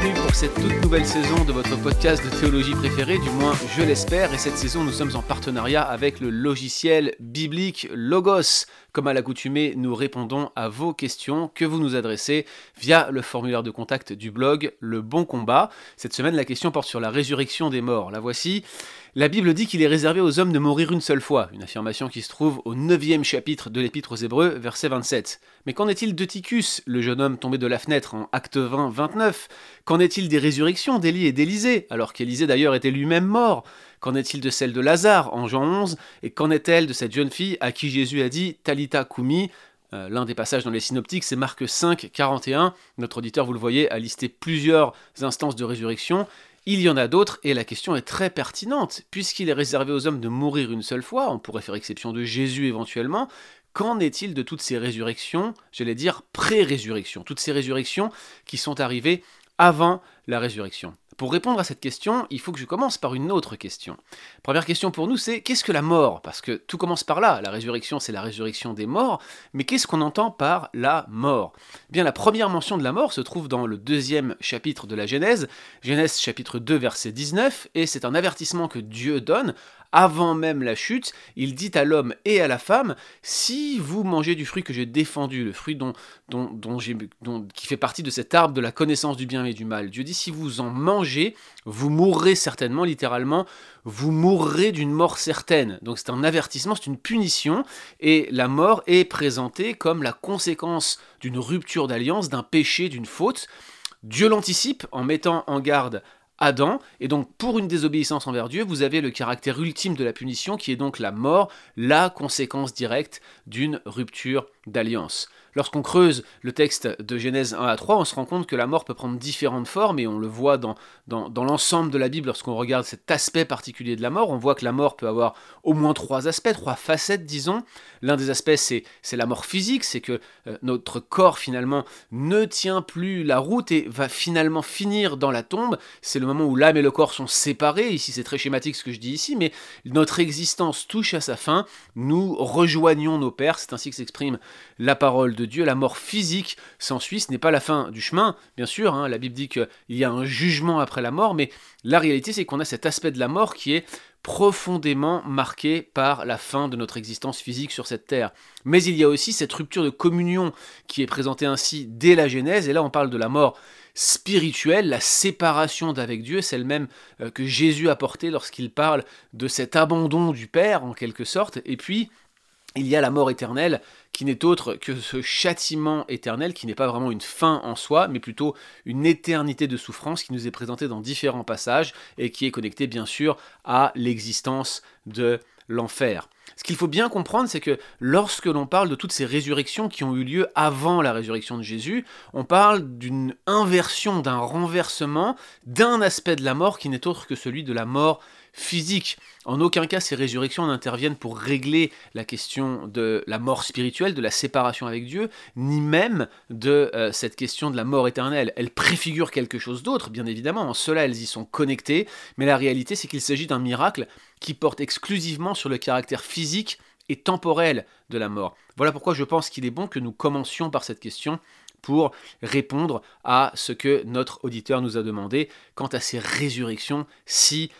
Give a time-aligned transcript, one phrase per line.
[0.00, 3.82] New pour cette toute nouvelle saison de votre podcast de théologie préféré, du moins je
[3.82, 4.32] l'espère.
[4.32, 8.66] Et cette saison, nous sommes en partenariat avec le logiciel biblique Logos.
[8.92, 12.46] Comme à l'accoutumée, nous répondons à vos questions que vous nous adressez
[12.80, 15.70] via le formulaire de contact du blog Le Bon Combat.
[15.96, 18.12] Cette semaine, la question porte sur la résurrection des morts.
[18.12, 18.64] La voici.
[19.16, 22.08] La Bible dit qu'il est réservé aux hommes de mourir une seule fois, une affirmation
[22.08, 25.40] qui se trouve au 9 chapitre de l'Épître aux Hébreux, verset 27.
[25.66, 28.90] Mais qu'en est-il de Ticus, le jeune homme tombé de la fenêtre en Acte 20,
[28.90, 29.48] 29
[29.84, 33.64] Qu'en est-il des résurrections d'Élie et d'Élisée, alors qu'Élisée d'ailleurs était lui-même mort?
[34.00, 37.30] Qu'en est-il de celle de Lazare en Jean 11 Et qu'en est-elle de cette jeune
[37.30, 39.50] fille à qui Jésus a dit Talita Kumi
[39.92, 42.74] euh, L'un des passages dans les synoptiques, c'est Marc 5, 41.
[42.96, 46.26] Notre auditeur, vous le voyez, a listé plusieurs instances de résurrection.
[46.66, 49.02] Il y en a d'autres, et la question est très pertinente.
[49.10, 52.22] Puisqu'il est réservé aux hommes de mourir une seule fois, on pourrait faire exception de
[52.22, 53.28] Jésus éventuellement,
[53.72, 58.10] qu'en est-il de toutes ces résurrections, j'allais dire pré-résurrections, toutes ces résurrections
[58.44, 59.22] qui sont arrivées
[59.60, 63.30] avant la résurrection pour répondre à cette question, il faut que je commence par une
[63.30, 63.98] autre question.
[64.42, 66.22] Première question pour nous, c'est qu'est-ce que la mort?
[66.22, 67.42] Parce que tout commence par là.
[67.42, 69.20] La résurrection, c'est la résurrection des morts.
[69.52, 71.52] Mais qu'est-ce qu'on entend par la mort?
[71.90, 74.94] Eh Bien, la première mention de la mort se trouve dans le deuxième chapitre de
[74.94, 75.46] la Genèse,
[75.82, 79.52] Genèse chapitre 2, verset 19, et c'est un avertissement que Dieu donne
[79.92, 84.34] avant même la chute, il dit à l'homme et à la femme, si vous mangez
[84.34, 85.92] du fruit que j'ai défendu, le fruit dont,
[86.28, 86.78] dont, dont,
[87.54, 90.04] qui fait partie de cet arbre de la connaissance du bien et du mal, Dieu
[90.04, 93.46] dit, si vous en mangez, vous mourrez certainement, littéralement,
[93.84, 95.78] vous mourrez d'une mort certaine.
[95.82, 97.64] Donc c'est un avertissement, c'est une punition,
[98.00, 103.48] et la mort est présentée comme la conséquence d'une rupture d'alliance, d'un péché, d'une faute.
[104.02, 106.02] Dieu l'anticipe en mettant en garde
[106.40, 110.12] Adam, et donc pour une désobéissance envers Dieu, vous avez le caractère ultime de la
[110.14, 115.28] punition qui est donc la mort, la conséquence directe d'une rupture d'alliance.
[115.54, 118.66] Lorsqu'on creuse le texte de Genèse 1 à 3, on se rend compte que la
[118.66, 120.76] mort peut prendre différentes formes, et on le voit dans,
[121.08, 124.30] l'ensemble de la Bible lorsqu'on regarde cet aspect particulier de la mort.
[124.30, 127.62] On voit que la mort peut avoir au moins trois aspects, trois facettes, disons.
[128.02, 132.82] L'un des aspects, c'est, la mort physique, c'est que euh, notre corps finalement ne tient
[132.82, 135.78] plus la route et va finalement finir dans la tombe.
[136.00, 137.90] C'est le moment où l'âme et le corps sont séparés.
[137.90, 139.52] Ici, c'est très schématique ce que je dis ici, mais
[139.84, 141.66] notre existence touche à sa fin.
[141.96, 144.38] Nous rejoignons nos pères, c'est ainsi que s'exprime
[144.80, 145.64] la parole de Dieu.
[145.64, 148.94] La mort physique s'ensuit, ce n'est pas la fin du chemin, bien sûr.
[148.94, 149.08] Hein.
[149.08, 151.50] la Bible dit qu'il y a un jugement après la mort, mais
[151.84, 153.84] la réalité, c'est qu'on a cet aspect de la mort qui est
[154.22, 158.32] profondément marqué par la fin de notre existence physique sur cette terre.
[158.64, 160.52] Mais il y a aussi cette rupture de communion
[160.88, 163.58] qui est présentée ainsi dès la Genèse, et là on parle de la mort
[163.94, 166.88] spirituelle, la séparation d'avec Dieu, celle même
[167.20, 171.58] euh, que Jésus a portée lorsqu'il parle de cet abandon du Père en quelque sorte,
[171.64, 172.10] et puis
[172.76, 173.80] il y a la mort éternelle
[174.12, 178.08] qui n'est autre que ce châtiment éternel qui n'est pas vraiment une fin en soi,
[178.08, 178.54] mais plutôt
[178.84, 182.86] une éternité de souffrance qui nous est présentée dans différents passages et qui est connectée
[182.86, 186.28] bien sûr à l'existence de l'enfer.
[186.56, 190.04] Ce qu'il faut bien comprendre, c'est que lorsque l'on parle de toutes ces résurrections qui
[190.04, 192.04] ont eu lieu avant la résurrection de Jésus,
[192.34, 197.36] on parle d'une inversion, d'un renversement, d'un aspect de la mort qui n'est autre que
[197.36, 198.20] celui de la mort
[198.52, 199.18] physique.
[199.44, 204.20] En aucun cas ces résurrections n'interviennent pour régler la question de la mort spirituelle, de
[204.20, 208.52] la séparation avec Dieu, ni même de euh, cette question de la mort éternelle.
[208.56, 212.06] Elles préfigurent quelque chose d'autre, bien évidemment, en cela elles y sont connectées,
[212.36, 214.06] mais la réalité c'est qu'il s'agit d'un miracle
[214.40, 216.78] qui porte exclusivement sur le caractère physique
[217.08, 218.56] et temporel de la mort.
[218.76, 221.40] Voilà pourquoi je pense qu'il est bon que nous commencions par cette question
[221.82, 222.12] pour
[222.42, 227.70] répondre à ce que notre auditeur nous a demandé quant à ces résurrections si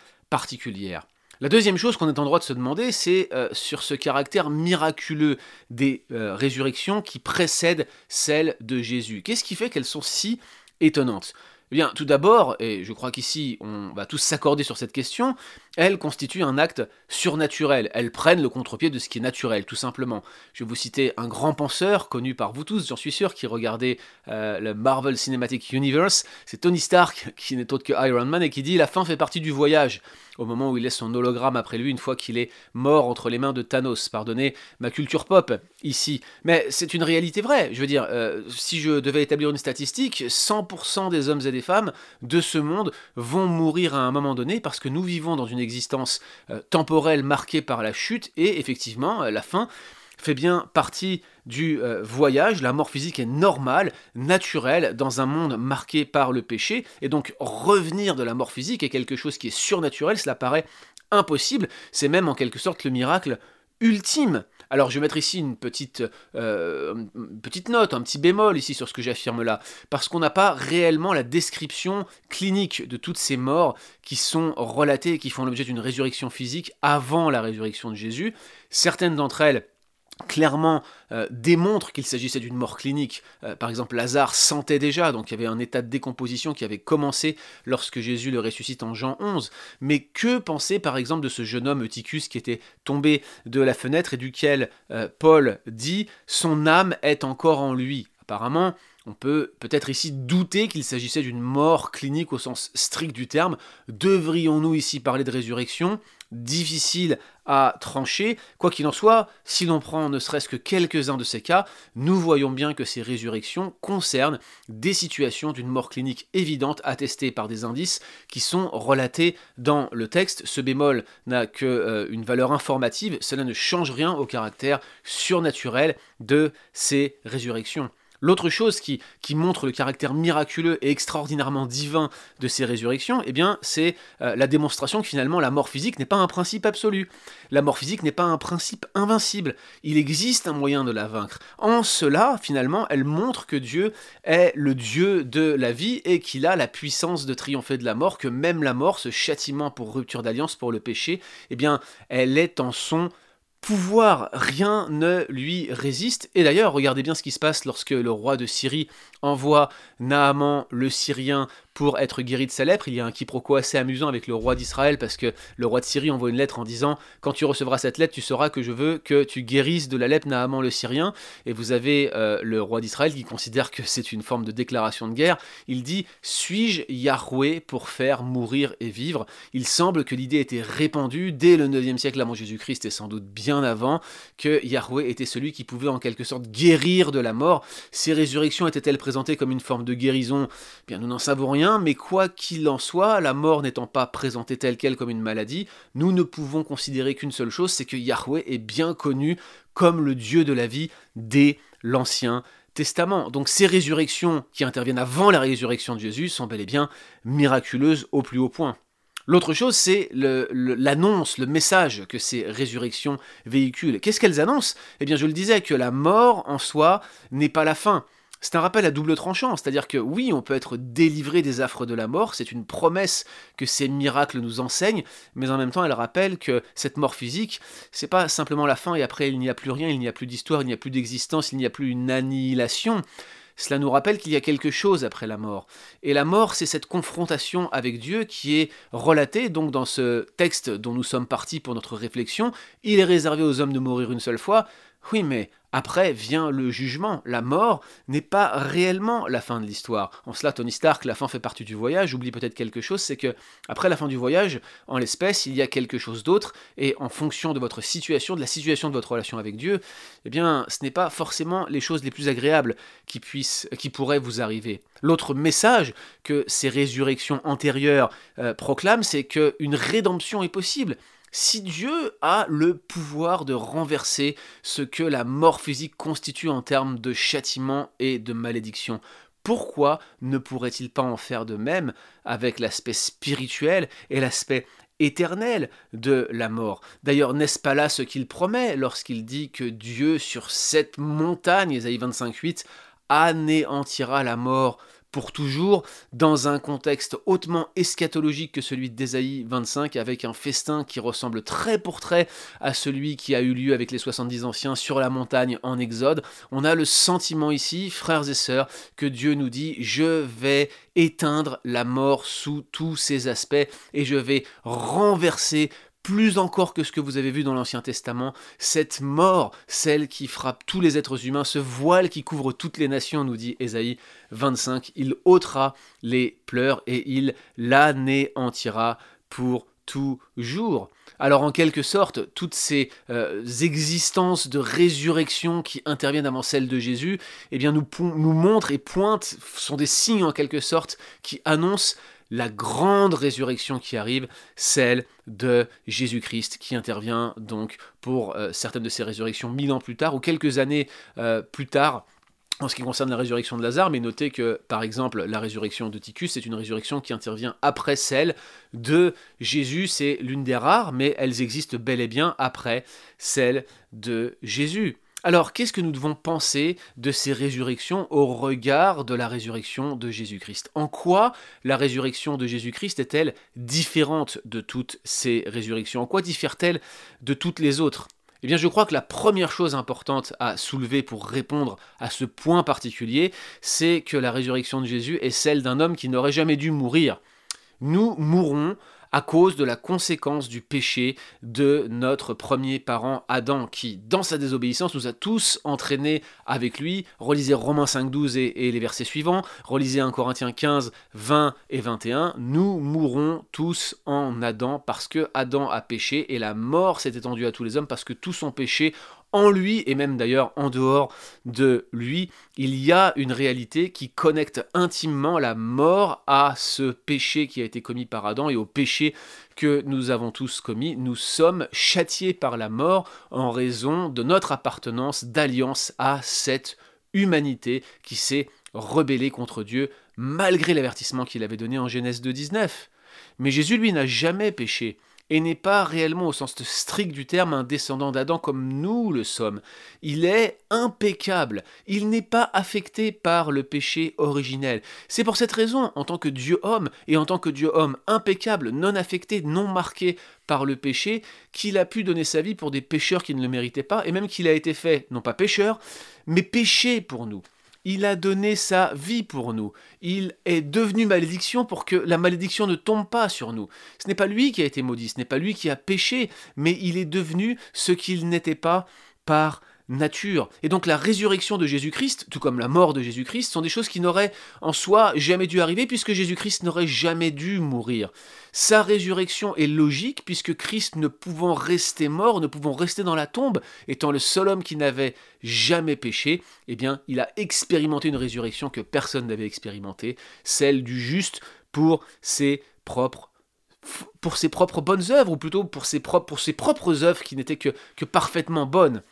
[1.41, 4.51] La deuxième chose qu'on est en droit de se demander, c'est euh, sur ce caractère
[4.51, 5.39] miraculeux
[5.71, 9.23] des euh, résurrections qui précèdent celles de Jésus.
[9.23, 10.39] Qu'est-ce qui fait qu'elles sont si
[10.81, 11.33] étonnantes?
[11.73, 15.34] Eh bien, tout d'abord, et je crois qu'ici on va tous s'accorder sur cette question,
[15.77, 17.91] elles constituent un acte surnaturel.
[17.95, 20.22] Elles prennent le contre-pied de ce qui est naturel, tout simplement.
[20.53, 23.47] Je vais vous citer un grand penseur, connu par vous tous, j'en suis sûr, qui
[23.47, 26.25] regardait euh, le Marvel Cinematic Universe.
[26.45, 29.17] C'est Tony Stark, qui n'est autre que Iron Man, et qui dit La fin fait
[29.17, 30.03] partie du voyage
[30.41, 33.28] au moment où il laisse son hologramme après lui une fois qu'il est mort entre
[33.28, 34.09] les mains de Thanos.
[34.09, 35.53] Pardonnez ma culture pop
[35.83, 36.23] ici.
[36.45, 37.71] Mais c'est une réalité vraie.
[37.73, 41.61] Je veux dire, euh, si je devais établir une statistique, 100% des hommes et des
[41.61, 41.93] femmes
[42.23, 45.59] de ce monde vont mourir à un moment donné parce que nous vivons dans une
[45.60, 46.21] existence
[46.51, 49.68] euh, temporelle marquée par la chute et effectivement euh, la fin
[50.21, 52.62] fait bien partie du euh, voyage.
[52.62, 56.86] La mort physique est normale, naturelle, dans un monde marqué par le péché.
[57.03, 60.66] Et donc revenir de la mort physique est quelque chose qui est surnaturel, cela paraît
[61.10, 61.68] impossible.
[61.92, 63.39] C'est même en quelque sorte le miracle
[63.80, 64.45] ultime.
[64.71, 66.05] Alors je vais mettre ici une petite,
[66.37, 67.05] euh,
[67.43, 70.53] petite note, un petit bémol ici sur ce que j'affirme là, parce qu'on n'a pas
[70.53, 75.65] réellement la description clinique de toutes ces morts qui sont relatées et qui font l'objet
[75.65, 78.33] d'une résurrection physique avant la résurrection de Jésus.
[78.71, 79.67] Certaines d'entre elles
[80.27, 80.83] clairement
[81.13, 83.22] euh, démontre qu'il s'agissait d'une mort clinique.
[83.45, 86.65] Euh, par exemple, Lazare sentait déjà, donc il y avait un état de décomposition qui
[86.65, 89.51] avait commencé lorsque Jésus le ressuscite en Jean 11.
[89.81, 93.75] Mais que penser par exemple de ce jeune homme Eutychus qui était tombé de la
[93.75, 98.75] fenêtre et duquel euh, Paul dit Son âme est encore en lui Apparemment,
[99.07, 103.57] on peut peut-être ici douter qu'il s'agissait d'une mort clinique au sens strict du terme.
[103.89, 105.99] Devrions-nous ici parler de résurrection?
[106.32, 108.38] Difficile à trancher.
[108.59, 111.66] Quoi qu'il en soit, si l'on prend ne serait-ce que quelques-uns de ces cas,
[111.97, 114.38] nous voyons bien que ces résurrections concernent
[114.68, 120.06] des situations d'une mort clinique évidente attestée par des indices qui sont relatés dans le
[120.09, 120.42] texte.
[120.47, 126.53] Ce bémol n'a qu'une euh, valeur informative, cela ne change rien au caractère surnaturel de
[126.72, 127.91] ces résurrections.
[128.21, 129.01] L'autre chose qui,
[129.34, 134.47] montre le caractère miraculeux et extraordinairement divin de ces résurrections, eh bien, c'est euh, la
[134.47, 137.09] démonstration que finalement la mort physique n'est pas un principe absolu.
[137.51, 139.55] La mort physique n'est pas un principe invincible.
[139.83, 141.39] Il existe un moyen de la vaincre.
[141.59, 143.93] En cela, finalement, elle montre que Dieu
[144.25, 147.95] est le Dieu de la vie et qu'il a la puissance de triompher de la
[147.95, 151.21] mort, que même la mort, ce châtiment pour rupture d'alliance, pour le péché,
[151.51, 153.11] eh bien, elle est en son
[153.60, 156.30] pouvoir, rien ne lui résiste.
[156.34, 158.89] Et d'ailleurs, regardez bien ce qui se passe lorsque le roi de Syrie
[159.22, 159.68] envoie
[159.98, 161.48] Naaman le Syrien
[161.80, 162.88] pour être guéri de sa lèpre.
[162.88, 165.80] Il y a un quiproquo assez amusant avec le roi d'Israël parce que le roi
[165.80, 168.60] de Syrie envoie une lettre en disant Quand tu recevras cette lettre, tu sauras que
[168.60, 171.15] je veux que tu guérisses de la lèpre Naaman le Syrien.
[171.47, 175.09] Et vous avez euh, le roi d'Israël qui considère que c'est une forme de déclaration
[175.09, 175.38] de guerre.
[175.68, 179.24] Il dit Suis-je Yahweh pour faire mourir et vivre?
[179.54, 183.24] Il semble que l'idée était répandue dès le 9e siècle avant Jésus-Christ et sans doute
[183.24, 184.03] bien avant
[184.36, 187.65] que Yahweh était celui qui pouvait en quelque sorte guérir de la mort.
[187.91, 190.47] Ces résurrections étaient-elles présentées comme une forme de guérison?
[190.86, 194.57] Bien, nous n'en savons rien mais quoi qu'il en soit, la mort n'étant pas présentée
[194.57, 198.45] telle qu'elle comme une maladie, nous ne pouvons considérer qu'une seule chose, c'est que Yahweh
[198.47, 199.37] est bien connu
[199.75, 202.43] comme le Dieu de la vie dès l'Ancien
[202.75, 203.31] Testament.
[203.31, 206.89] Donc ces résurrections qui interviennent avant la résurrection de Jésus sont bel et bien
[207.25, 208.77] miraculeuses au plus haut point.
[209.27, 214.01] L'autre chose, c'est l'annonce, le, message que ces résurrections véhiculent.
[214.01, 214.75] Qu'est-ce qu'elles annoncent?
[214.99, 217.01] Eh bien, je le disais, que la mort en soi
[217.31, 218.05] n'est pas la fin.
[218.41, 221.84] C'est un rappel à double tranchant, c'est-à-dire que oui, on peut être délivré des affres
[221.84, 223.25] de la mort, c'est une promesse
[223.59, 225.04] que ces miracles nous enseignent,
[225.34, 227.60] mais en même temps, elle rappelle que cette mort physique,
[227.92, 230.13] c'est pas simplement la fin et après il n'y a plus rien, il n'y a
[230.13, 233.03] plus d'histoire, il n'y a plus d'existence, il n'y a plus une annihilation.
[233.57, 235.66] Cela nous rappelle qu'il y a quelque chose après la mort.
[236.03, 240.71] Et la mort, c'est cette confrontation avec Dieu qui est relatée donc dans ce texte
[240.71, 242.53] dont nous sommes partis pour notre réflexion.
[242.84, 244.66] Il est réservé aux hommes de mourir une seule fois.
[245.13, 247.22] Oui, mais après vient le jugement.
[247.25, 250.22] La mort n'est pas réellement la fin de l'histoire.
[250.27, 253.17] En cela, Tony Stark, la fin fait partie du voyage, oublie peut-être quelque chose, c'est
[253.17, 253.34] que
[253.69, 257.09] après la fin du voyage, en l'espèce, il y a quelque chose d'autre, et en
[257.09, 259.81] fonction de votre situation, de la situation de votre relation avec Dieu,
[260.25, 262.76] eh bien, ce n'est pas forcément les choses les plus agréables
[263.07, 264.83] qui puissent, qui pourraient vous arriver.
[265.02, 270.97] L'autre message que ces résurrections antérieures euh, proclament, c'est qu'une rédemption est possible.
[271.32, 276.99] Si Dieu a le pouvoir de renverser ce que la mort physique constitue en termes
[276.99, 279.00] de châtiment et de malédiction,
[279.44, 281.92] pourquoi ne pourrait-il pas en faire de même
[282.25, 284.66] avec l'aspect spirituel et l'aspect
[284.99, 286.80] éternel de la mort?
[287.04, 291.99] D'ailleurs, n'est-ce pas là ce qu'il promet lorsqu'il dit que Dieu sur cette montagne, Ésaïe
[291.99, 292.64] 25.8,
[293.08, 294.78] anéantira la mort
[295.12, 301.00] pour toujours, dans un contexte hautement eschatologique que celui d'Ésaïe 25, avec un festin qui
[301.00, 302.29] ressemble très pour trait
[302.61, 306.23] à celui qui a eu lieu avec les 70 anciens sur la montagne en Exode.
[306.52, 311.61] On a le sentiment ici, frères et sœurs, que Dieu nous dit, je vais éteindre
[311.64, 315.71] la mort sous tous ses aspects et je vais renverser
[316.02, 320.26] plus encore que ce que vous avez vu dans l'Ancien Testament, cette mort, celle qui
[320.26, 323.99] frappe tous les êtres humains, ce voile qui couvre toutes les nations, nous dit Ésaïe
[324.30, 330.90] 25, il ôtera les pleurs et il l'anéantira pour toujours.
[331.19, 336.78] Alors en quelque sorte, toutes ces euh, existences de résurrection qui interviennent avant celle de
[336.78, 337.19] Jésus,
[337.50, 341.97] eh bien nous, nous montrent et pointent, sont des signes en quelque sorte qui annoncent
[342.30, 348.88] la grande résurrection qui arrive, celle de Jésus-Christ, qui intervient donc pour euh, certaines de
[348.88, 352.06] ces résurrections mille ans plus tard ou quelques années euh, plus tard
[352.60, 355.88] en ce qui concerne la résurrection de Lazare, mais notez que, par exemple, la résurrection
[355.88, 358.34] de Ticus, c'est une résurrection qui intervient après celle
[358.75, 359.87] de Jésus.
[359.87, 362.84] C'est l'une des rares, mais elles existent bel et bien après
[363.16, 364.99] celle de Jésus.
[365.22, 370.10] Alors, qu'est-ce que nous devons penser de ces résurrections au regard de la résurrection de
[370.10, 370.70] Jésus-Christ?
[370.74, 376.00] En quoi la résurrection de Jésus-Christ est-elle différente de toutes ces résurrections?
[376.00, 376.80] En quoi diffère-t-elle
[377.20, 378.08] de toutes les autres?
[378.42, 382.24] Eh bien, je crois que la première chose importante à soulever pour répondre à ce
[382.24, 386.56] point particulier, c'est que la résurrection de Jésus est celle d'un homme qui n'aurait jamais
[386.56, 387.20] dû mourir.
[387.82, 388.76] Nous mourrons
[389.12, 394.38] à cause de la conséquence du péché de notre premier parent Adam, qui, dans sa
[394.38, 397.07] désobéissance, nous a tous entraînés avec lui.
[397.19, 401.81] Relisez Romains 5, 12 et, et les versets suivants, relisez 1 Corinthiens 15, 20 et
[401.81, 402.35] 21.
[402.38, 407.47] Nous mourrons tous en Adam parce que Adam a péché et la mort s'est étendue
[407.47, 408.95] à tous les hommes parce que tous ont péché
[409.32, 411.12] en lui, et même d'ailleurs en dehors
[411.44, 417.46] de lui, il y a une réalité qui connecte intimement la mort à ce péché
[417.46, 419.14] qui a été commis par Adam et au péché
[419.56, 420.96] que nous avons tous commis.
[420.96, 426.76] Nous sommes châtiés par la mort en raison de notre appartenance d'alliance à cette
[427.12, 432.68] humanité qui s'est rebellée contre Dieu malgré l'avertissement qu'il avait donné en Genèse 2.19.
[433.38, 434.99] Mais Jésus, lui, n'a jamais péché
[435.30, 439.25] et n'est pas réellement au sens strict du terme un descendant d'Adam comme nous le
[439.25, 439.60] sommes.
[440.02, 444.82] Il est impeccable, il n'est pas affecté par le péché originel.
[445.08, 447.96] C'est pour cette raison, en tant que Dieu homme, et en tant que Dieu homme
[448.06, 451.22] impeccable, non affecté, non marqué par le péché,
[451.52, 454.12] qu'il a pu donner sa vie pour des pécheurs qui ne le méritaient pas, et
[454.12, 455.78] même qu'il a été fait, non pas pécheur,
[456.26, 457.42] mais péché pour nous.
[457.84, 459.72] Il a donné sa vie pour nous.
[460.02, 463.68] Il est devenu malédiction pour que la malédiction ne tombe pas sur nous.
[464.02, 466.30] Ce n'est pas lui qui a été maudit, ce n'est pas lui qui a péché,
[466.56, 468.87] mais il est devenu ce qu'il n'était pas
[469.25, 470.49] par nature.
[470.62, 473.88] Et donc la résurrection de Jésus-Christ, tout comme la mort de Jésus-Christ, sont des choses
[473.88, 474.32] qui n'auraient
[474.62, 478.12] en soi jamais dû arriver puisque Jésus-Christ n'aurait jamais dû mourir.
[478.52, 483.26] Sa résurrection est logique puisque Christ ne pouvant rester mort, ne pouvant rester dans la
[483.26, 488.16] tombe, étant le seul homme qui n'avait jamais péché, eh bien il a expérimenté une
[488.16, 491.40] résurrection que personne n'avait expérimentée, celle du juste
[491.73, 493.30] pour ses propres
[494.80, 499.02] bonnes œuvres, ou plutôt pour ses propres, pour œuvres qui n'étaient que parfaitement bonnes.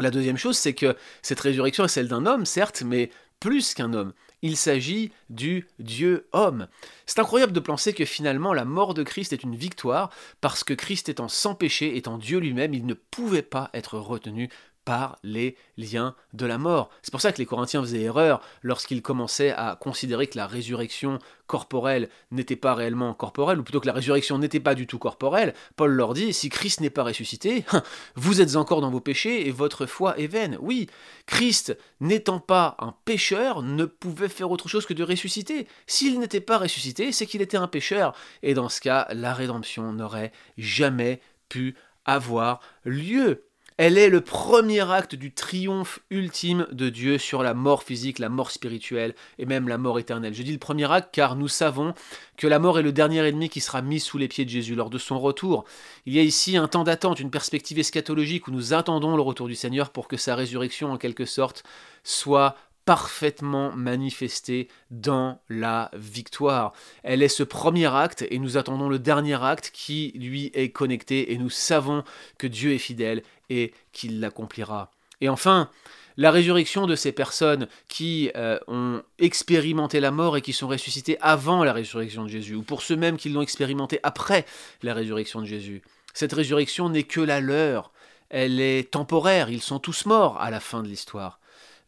[0.00, 3.92] La deuxième chose, c'est que cette résurrection est celle d'un homme, certes, mais plus qu'un
[3.92, 4.12] homme.
[4.42, 6.68] Il s'agit du Dieu homme.
[7.06, 10.74] C'est incroyable de penser que finalement la mort de Christ est une victoire, parce que
[10.74, 14.48] Christ étant sans péché, étant Dieu lui-même, il ne pouvait pas être retenu
[14.88, 16.88] par les liens de la mort.
[17.02, 21.18] C'est pour ça que les Corinthiens faisaient erreur lorsqu'ils commençaient à considérer que la résurrection
[21.46, 25.52] corporelle n'était pas réellement corporelle, ou plutôt que la résurrection n'était pas du tout corporelle.
[25.76, 27.66] Paul leur dit, si Christ n'est pas ressuscité,
[28.14, 30.56] vous êtes encore dans vos péchés et votre foi est vaine.
[30.58, 30.86] Oui,
[31.26, 35.68] Christ, n'étant pas un pécheur, ne pouvait faire autre chose que de ressusciter.
[35.86, 38.14] S'il n'était pas ressuscité, c'est qu'il était un pécheur.
[38.42, 41.76] Et dans ce cas, la rédemption n'aurait jamais pu
[42.06, 43.47] avoir lieu.
[43.80, 48.28] Elle est le premier acte du triomphe ultime de Dieu sur la mort physique, la
[48.28, 50.34] mort spirituelle et même la mort éternelle.
[50.34, 51.94] Je dis le premier acte car nous savons
[52.36, 54.74] que la mort est le dernier ennemi qui sera mis sous les pieds de Jésus
[54.74, 55.64] lors de son retour.
[56.06, 59.46] Il y a ici un temps d'attente, une perspective eschatologique où nous attendons le retour
[59.46, 61.62] du Seigneur pour que sa résurrection en quelque sorte
[62.02, 62.56] soit
[62.88, 66.72] parfaitement manifestée dans la victoire.
[67.02, 71.34] Elle est ce premier acte et nous attendons le dernier acte qui lui est connecté
[71.34, 72.02] et nous savons
[72.38, 74.90] que Dieu est fidèle et qu'il l'accomplira.
[75.20, 75.68] Et enfin,
[76.16, 81.18] la résurrection de ces personnes qui euh, ont expérimenté la mort et qui sont ressuscitées
[81.20, 84.46] avant la résurrection de Jésus, ou pour ceux mêmes qui l'ont expérimenté après
[84.82, 85.82] la résurrection de Jésus.
[86.14, 87.92] Cette résurrection n'est que la leur,
[88.30, 91.38] elle est temporaire, ils sont tous morts à la fin de l'histoire.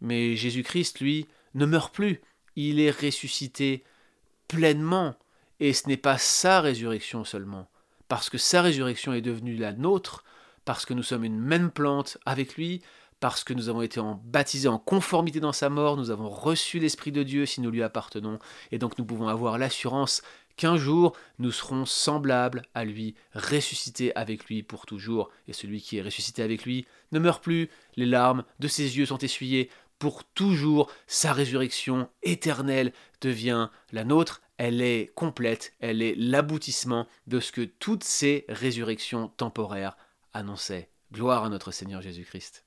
[0.00, 2.20] Mais Jésus-Christ, lui, ne meurt plus.
[2.56, 3.84] Il est ressuscité
[4.48, 5.14] pleinement.
[5.60, 7.68] Et ce n'est pas sa résurrection seulement.
[8.08, 10.24] Parce que sa résurrection est devenue la nôtre,
[10.64, 12.82] parce que nous sommes une même plante avec lui,
[13.20, 17.12] parce que nous avons été baptisés en conformité dans sa mort, nous avons reçu l'Esprit
[17.12, 18.38] de Dieu si nous lui appartenons,
[18.72, 20.22] et donc nous pouvons avoir l'assurance
[20.56, 25.98] qu'un jour nous serons semblables à lui, ressuscités avec lui pour toujours, et celui qui
[25.98, 30.24] est ressuscité avec lui ne meurt plus, les larmes de ses yeux sont essuyées, pour
[30.24, 30.90] toujours.
[31.06, 34.42] Sa résurrection éternelle devient la nôtre.
[34.56, 39.96] Elle est complète, elle est l'aboutissement de ce que toutes ces résurrections temporaires
[40.34, 40.88] annonçaient.
[41.12, 42.64] Gloire à notre Seigneur Jésus-Christ.